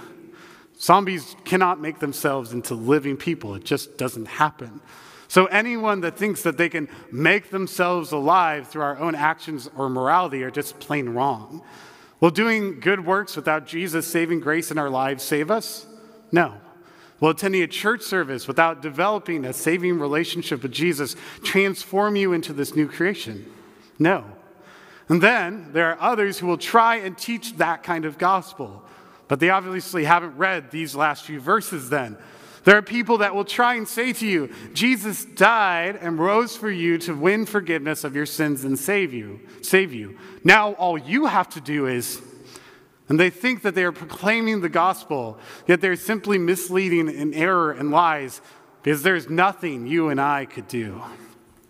[0.84, 4.82] Zombies cannot make themselves into living people, it just doesn't happen.
[5.28, 9.88] So, anyone that thinks that they can make themselves alive through our own actions or
[9.88, 11.62] morality are just plain wrong.
[12.20, 15.86] Will doing good works without Jesus' saving grace in our lives save us?
[16.30, 16.54] No.
[17.18, 22.52] Will attending a church service without developing a saving relationship with Jesus transform you into
[22.52, 23.50] this new creation?
[23.98, 24.24] No.
[25.08, 28.82] And then there are others who will try and teach that kind of gospel,
[29.28, 32.16] but they obviously haven't read these last few verses then.
[32.64, 36.70] There are people that will try and say to you, Jesus died and rose for
[36.70, 39.40] you to win forgiveness of your sins and save you.
[39.60, 40.18] Save you.
[40.44, 42.22] Now all you have to do is
[43.08, 47.72] and they think that they are proclaiming the gospel, yet they're simply misleading in error
[47.72, 48.40] and lies
[48.82, 51.02] because there's nothing you and I could do.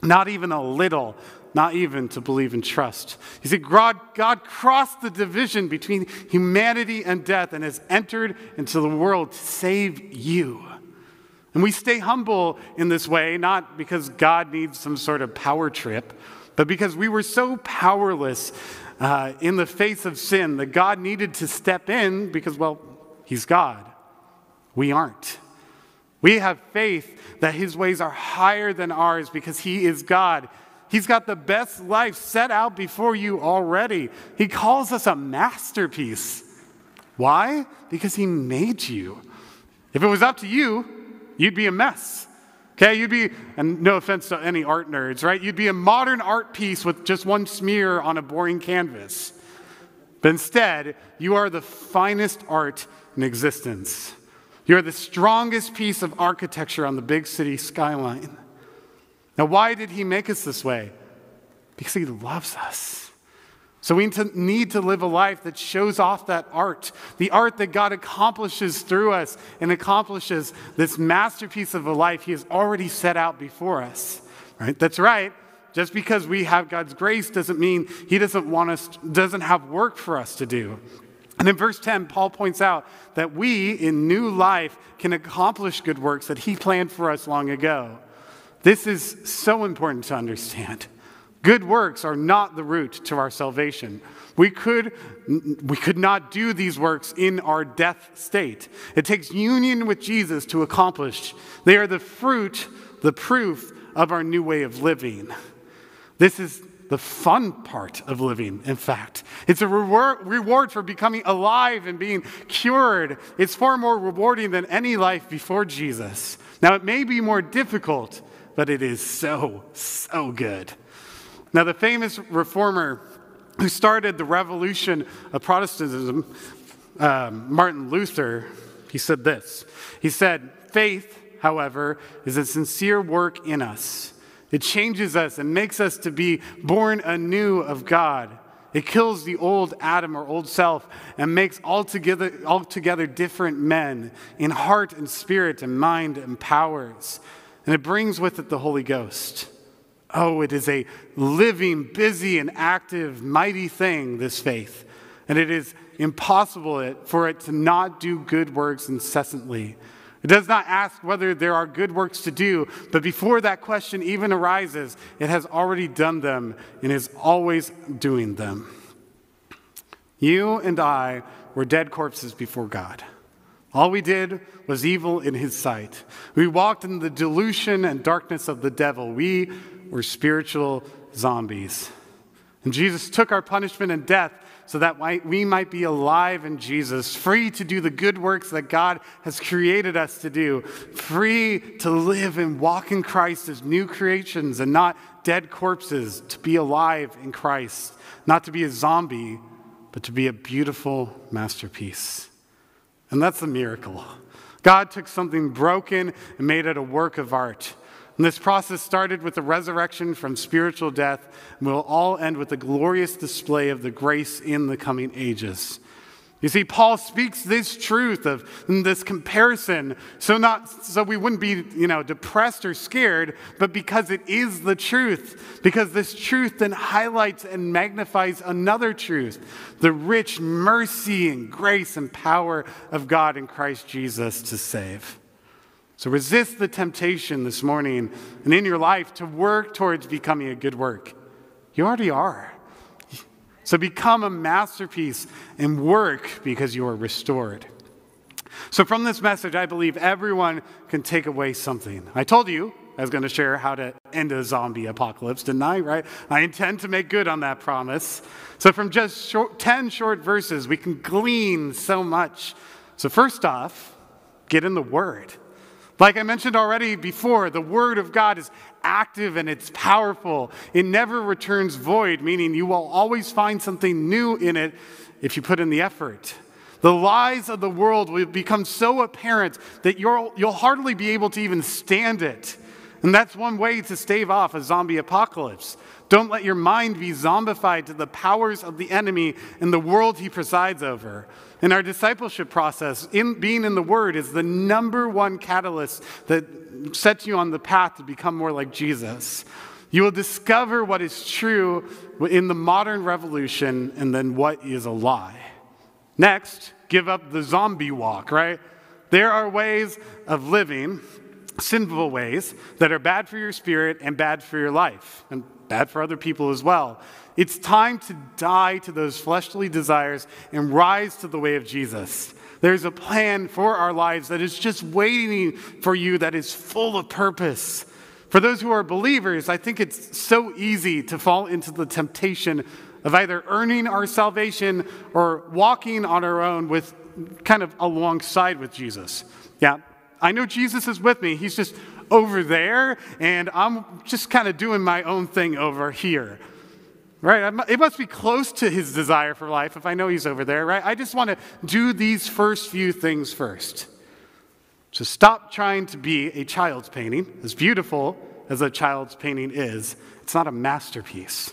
[0.03, 1.17] Not even a little,
[1.55, 3.17] not even to believe and trust.
[3.43, 8.81] You see, God, God crossed the division between humanity and death and has entered into
[8.81, 10.65] the world to save you.
[11.55, 15.71] And we stay humble in this way, not because God needs some sort of power
[15.71, 16.13] trip,
[16.57, 18.53] but because we were so powerless
[18.99, 22.81] uh, in the face of sin that God needed to step in because, well,
[23.25, 23.91] He's God.
[24.75, 25.39] We aren't.
[26.21, 30.49] We have faith that His ways are higher than ours because He is God.
[30.91, 34.11] He's got the best life set out before you already.
[34.37, 36.43] He calls us a masterpiece.
[37.17, 37.67] Why?
[37.91, 39.21] Because He made you.
[39.93, 40.85] If it was up to you,
[41.37, 42.27] you'd be a mess.
[42.73, 45.41] Okay, you'd be, and no offense to any art nerds, right?
[45.41, 49.33] You'd be a modern art piece with just one smear on a boring canvas.
[50.21, 54.15] But instead, you are the finest art in existence.
[54.67, 58.37] You're the strongest piece of architecture on the big city skyline.
[59.37, 60.93] Now, why did he make us this way?
[61.77, 63.05] Because he loves us.
[63.85, 67.67] So we need to live a life that shows off that art, the art that
[67.67, 73.19] God accomplishes through us and accomplishes this masterpiece of a life He has already set
[73.19, 74.23] out before us.
[74.59, 74.79] Right?
[74.79, 75.35] That's right.
[75.75, 79.99] Just because we have God's grace doesn't mean He doesn't want us, doesn't have work
[79.99, 80.81] for us to do.
[81.39, 85.99] And in verse 10, Paul points out that we in new life can accomplish good
[85.99, 87.99] works that He planned for us long ago.
[88.65, 90.87] This is so important to understand.
[91.43, 94.01] Good works are not the root to our salvation.
[94.37, 94.93] We could,
[95.29, 98.69] we could not do these works in our death state.
[98.97, 101.35] It takes union with Jesus to accomplish.
[101.65, 102.67] They are the fruit,
[103.03, 105.29] the proof of our new way of living.
[106.17, 109.25] This is the fun part of living, in fact.
[109.47, 113.19] It's a reward, reward for becoming alive and being cured.
[113.37, 116.39] It's far more rewarding than any life before Jesus.
[116.63, 118.23] Now, it may be more difficult,
[118.57, 120.73] but it is so, so good.
[121.53, 123.01] Now, the famous reformer
[123.59, 126.35] who started the revolution of Protestantism,
[126.99, 128.47] um, Martin Luther,
[128.91, 129.65] he said this.
[130.01, 134.13] He said, Faith, however, is a sincere work in us.
[134.51, 138.39] It changes us and makes us to be born anew of God.
[138.73, 140.87] It kills the old Adam or old self
[141.17, 147.21] and makes altogether, altogether different men in heart and spirit and mind and powers.
[147.67, 149.49] And it brings with it the Holy Ghost.
[150.13, 154.85] Oh, it is a living, busy, and active, mighty thing, this faith.
[155.29, 159.77] And it is impossible for it to not do good works incessantly.
[160.23, 164.03] It does not ask whether there are good works to do, but before that question
[164.03, 168.75] even arises, it has already done them and is always doing them.
[170.19, 171.23] You and I
[171.55, 173.05] were dead corpses before God.
[173.75, 176.05] All we did was evil in his sight.
[176.37, 179.13] We walked in the delusion and darkness of the devil.
[179.13, 179.51] We
[179.91, 181.91] were spiritual zombies.
[182.63, 184.33] And Jesus took our punishment and death
[184.67, 188.71] so that we might be alive in Jesus, free to do the good works that
[188.71, 193.87] God has created us to do, free to live and walk in Christ as new
[193.87, 197.93] creations and not dead corpses, to be alive in Christ,
[198.27, 199.39] not to be a zombie,
[199.93, 202.31] but to be a beautiful masterpiece.
[203.11, 204.05] And that's the miracle.
[204.63, 207.75] God took something broken and made it a work of art.
[208.17, 211.27] And this process started with the resurrection from spiritual death
[211.59, 215.81] and will all end with the glorious display of the grace in the coming ages.
[216.45, 221.65] You see, Paul speaks this truth of this comparison, so not so we wouldn't be,
[221.75, 225.61] you know, depressed or scared, but because it is the truth.
[225.63, 232.13] Because this truth then highlights and magnifies another truth, the rich mercy and grace and
[232.13, 235.19] power of God in Christ Jesus to save.
[235.97, 238.13] So resist the temptation this morning
[238.45, 241.15] and in your life to work towards becoming a good work.
[241.73, 242.54] You already are.
[243.65, 245.27] So become a masterpiece
[245.59, 247.67] and work because you are restored.
[248.71, 252.07] So, from this message, I believe everyone can take away something.
[252.15, 255.63] I told you I was going to share how to end a zombie apocalypse, didn't
[255.63, 255.81] I?
[255.81, 256.07] Right?
[256.31, 258.23] I intend to make good on that promise.
[258.59, 262.55] So, from just short, 10 short verses, we can glean so much.
[262.97, 263.97] So, first off,
[264.49, 265.33] get in the Word.
[265.99, 268.51] Like I mentioned already before, the Word of God is
[268.85, 270.53] active and it's powerful.
[270.73, 274.75] It never returns void, meaning you will always find something new in it
[275.21, 276.35] if you put in the effort.
[276.83, 281.41] The lies of the world will become so apparent that you'll, hardly be able to
[281.41, 282.59] even stand it.
[283.05, 285.77] And that's one way to stave off a zombie apocalypse.
[286.09, 290.19] Don't let your mind be zombified to the powers of the enemy and the world
[290.19, 291.29] he presides over.
[291.61, 296.47] In our discipleship process, in, being in the Word is the number one catalyst that
[296.97, 299.45] sets you on the path to become more like Jesus.
[299.91, 301.87] You will discover what is true
[302.31, 305.39] in the modern revolution and then what is a lie.
[306.17, 308.59] Next, give up the zombie walk, right?
[309.11, 311.01] There are ways of living,
[311.61, 315.91] sinful ways, that are bad for your spirit and bad for your life, and bad
[315.91, 317.01] for other people as well.
[317.37, 322.35] It's time to die to those fleshly desires and rise to the way of Jesus.
[322.61, 326.97] There's a plan for our lives that is just waiting for you, that is full
[326.97, 327.85] of purpose.
[328.31, 332.65] For those who are believers, I think it's so easy to fall into the temptation
[333.05, 336.95] of either earning our salvation or walking on our own with
[337.45, 339.25] kind of alongside with Jesus.
[339.61, 339.79] Yeah,
[340.25, 341.37] I know Jesus is with me.
[341.37, 341.77] He's just
[342.11, 346.41] over there, and I'm just kind of doing my own thing over here.
[347.21, 347.53] Right?
[347.69, 350.65] It must be close to his desire for life if I know he's over there,
[350.65, 350.85] right?
[350.85, 353.87] I just want to do these first few things first.
[354.93, 357.41] So stop trying to be a child's painting.
[357.43, 358.17] As beautiful
[358.49, 361.53] as a child's painting is, it's not a masterpiece.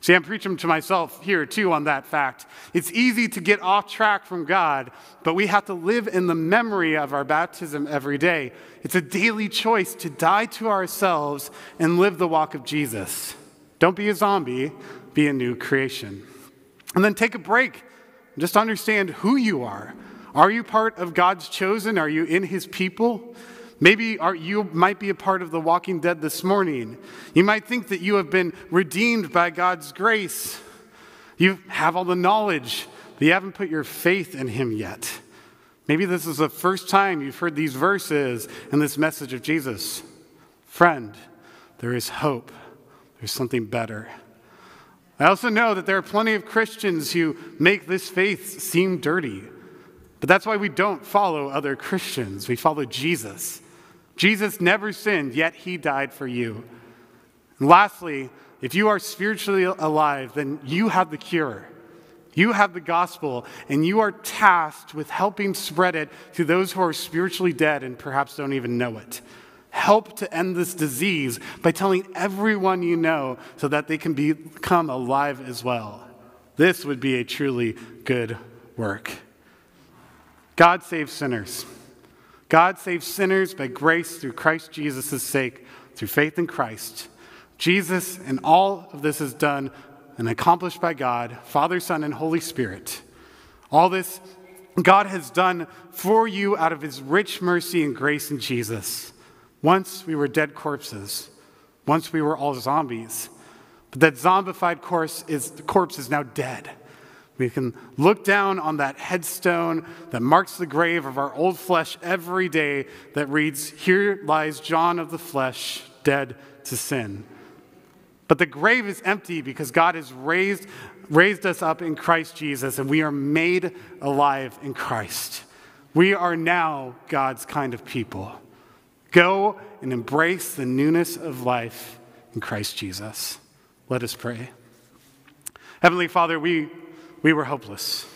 [0.00, 2.46] See, I'm preaching to myself here too on that fact.
[2.72, 4.92] It's easy to get off track from God,
[5.24, 8.52] but we have to live in the memory of our baptism every day.
[8.82, 13.34] It's a daily choice to die to ourselves and live the walk of Jesus.
[13.80, 14.72] Don't be a zombie,
[15.14, 16.24] be a new creation.
[16.94, 17.82] And then take a break.
[18.38, 19.94] Just understand who you are.
[20.34, 21.98] Are you part of God's chosen?
[21.98, 23.34] Are you in his people?
[23.80, 26.98] Maybe you might be a part of the walking dead this morning.
[27.32, 30.60] You might think that you have been redeemed by God's grace.
[31.36, 35.20] You have all the knowledge, but you haven't put your faith in him yet.
[35.86, 40.02] Maybe this is the first time you've heard these verses and this message of Jesus.
[40.66, 41.14] Friend,
[41.78, 42.50] there is hope.
[43.20, 44.08] There's something better.
[45.20, 49.42] I also know that there are plenty of Christians who make this faith seem dirty.
[50.20, 52.48] But that's why we don't follow other Christians.
[52.48, 53.62] We follow Jesus.
[54.18, 56.64] Jesus never sinned, yet he died for you.
[57.58, 58.28] And lastly,
[58.60, 61.66] if you are spiritually alive, then you have the cure.
[62.34, 66.82] You have the gospel, and you are tasked with helping spread it to those who
[66.82, 69.22] are spiritually dead and perhaps don't even know it
[69.70, 74.90] help to end this disease by telling everyone you know so that they can become
[74.90, 76.06] alive as well.
[76.56, 78.36] This would be a truly good
[78.76, 79.12] work.
[80.56, 81.64] God saves sinners.
[82.48, 87.08] God saves sinners by grace through Christ Jesus' sake, through faith in Christ.
[87.58, 89.70] Jesus and all of this is done
[90.16, 93.02] and accomplished by God, Father, Son, and Holy Spirit.
[93.70, 94.20] All this
[94.82, 99.12] God has done for you out of his rich mercy and grace in Jesus.
[99.60, 101.30] Once we were dead corpses.
[101.86, 103.28] Once we were all zombies.
[103.90, 106.70] But that zombified corpse is, corpse is now dead.
[107.38, 111.96] We can look down on that headstone that marks the grave of our old flesh
[112.02, 116.34] every day that reads, Here lies John of the flesh, dead
[116.64, 117.24] to sin.
[118.26, 120.66] But the grave is empty because God has raised,
[121.08, 123.72] raised us up in Christ Jesus and we are made
[124.02, 125.44] alive in Christ.
[125.94, 128.32] We are now God's kind of people.
[129.12, 131.98] Go and embrace the newness of life
[132.34, 133.38] in Christ Jesus.
[133.88, 134.50] Let us pray.
[135.80, 136.68] Heavenly Father, we
[137.22, 138.06] we were hopeless.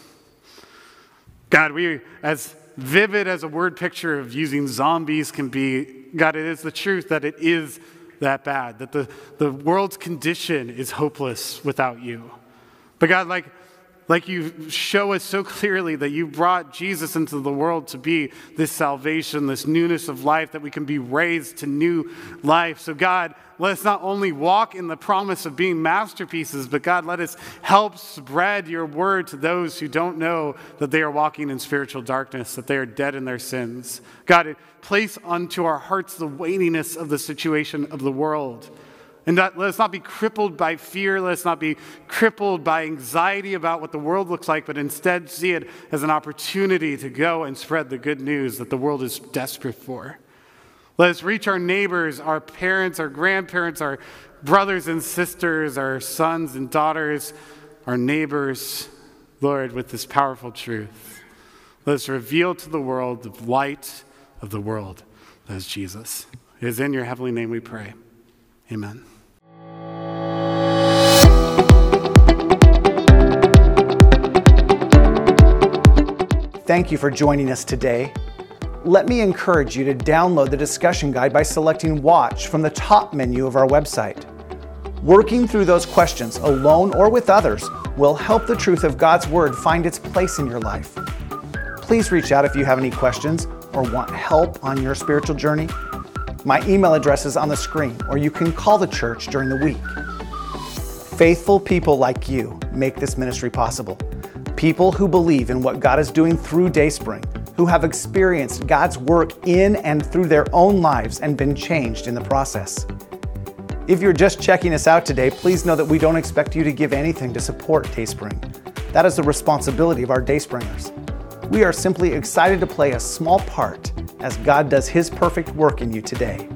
[1.51, 5.85] God, we, as vivid as a word picture of using zombies can be,
[6.17, 7.81] God, it is the truth that it is
[8.21, 12.31] that bad, that the, the world's condition is hopeless without you.
[12.99, 13.47] But God, like,
[14.09, 18.33] like you show us so clearly that you brought Jesus into the world to be
[18.57, 22.11] this salvation, this newness of life, that we can be raised to new
[22.43, 22.81] life.
[22.81, 27.07] So, God, let us not only walk in the promise of being masterpieces, but God,
[27.07, 31.49] let us help spread your word to those who don't know that they are walking
[31.49, 34.01] in spiritual darkness, that they are dead in their sins.
[34.27, 38.69] God, place unto our hearts the weightiness of the situation of the world.
[39.25, 41.21] And that, let us not be crippled by fear.
[41.21, 41.77] Let us not be
[42.09, 46.11] crippled by anxiety about what the world looks like, but instead see it as an
[46.11, 50.19] opportunity to go and spread the good news that the world is desperate for.
[50.99, 53.99] Let us reach our neighbors, our parents, our grandparents, our
[54.43, 57.33] brothers and sisters, our sons and daughters,
[57.87, 58.89] our neighbors,
[59.41, 61.21] Lord, with this powerful truth.
[61.87, 64.05] Let us reveal to the world the light
[64.41, 65.05] of the world
[65.47, 66.27] that is Jesus.
[66.61, 67.95] It is in your heavenly name we pray.
[68.71, 69.05] Amen.
[76.65, 78.13] Thank you for joining us today.
[78.85, 83.13] Let me encourage you to download the discussion guide by selecting Watch from the top
[83.13, 84.25] menu of our website.
[85.03, 89.55] Working through those questions, alone or with others, will help the truth of God's Word
[89.55, 90.95] find its place in your life.
[91.79, 95.69] Please reach out if you have any questions or want help on your spiritual journey.
[96.45, 99.57] My email address is on the screen, or you can call the church during the
[99.57, 99.77] week.
[101.17, 103.97] Faithful people like you make this ministry possible.
[104.57, 107.23] People who believe in what God is doing through Dayspring,
[107.57, 112.15] who have experienced God's work in and through their own lives and been changed in
[112.15, 112.87] the process.
[113.87, 116.73] If you're just checking us out today, please know that we don't expect you to
[116.73, 118.41] give anything to support Dayspring.
[118.91, 120.91] That is the responsibility of our Dayspringers.
[121.51, 125.83] We are simply excited to play a small part as God does His perfect work
[125.83, 126.49] in you today.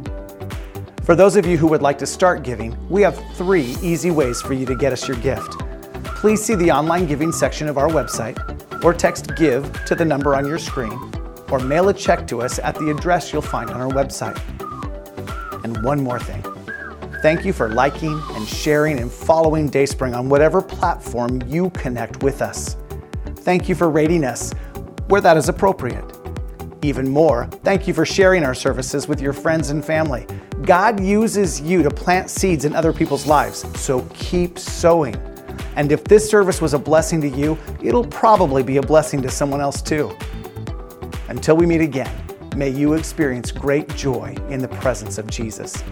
[1.02, 4.40] For those of you who would like to start giving, we have three easy ways
[4.40, 5.62] for you to get us your gift
[6.16, 8.36] please see the online giving section of our website,
[8.82, 10.98] or text GIVE to the number on your screen,
[11.50, 14.36] or mail a check to us at the address you'll find on our website.
[15.62, 16.42] And one more thing.
[17.22, 22.40] Thank you for liking and sharing and following Dayspring on whatever platform you connect with
[22.40, 22.76] us.
[23.36, 24.52] Thank you for rating us
[25.06, 26.15] where that is appropriate.
[26.86, 30.24] Even more, thank you for sharing our services with your friends and family.
[30.62, 35.16] God uses you to plant seeds in other people's lives, so keep sowing.
[35.74, 39.28] And if this service was a blessing to you, it'll probably be a blessing to
[39.28, 40.16] someone else too.
[41.28, 42.24] Until we meet again,
[42.54, 45.82] may you experience great joy in the presence of Jesus.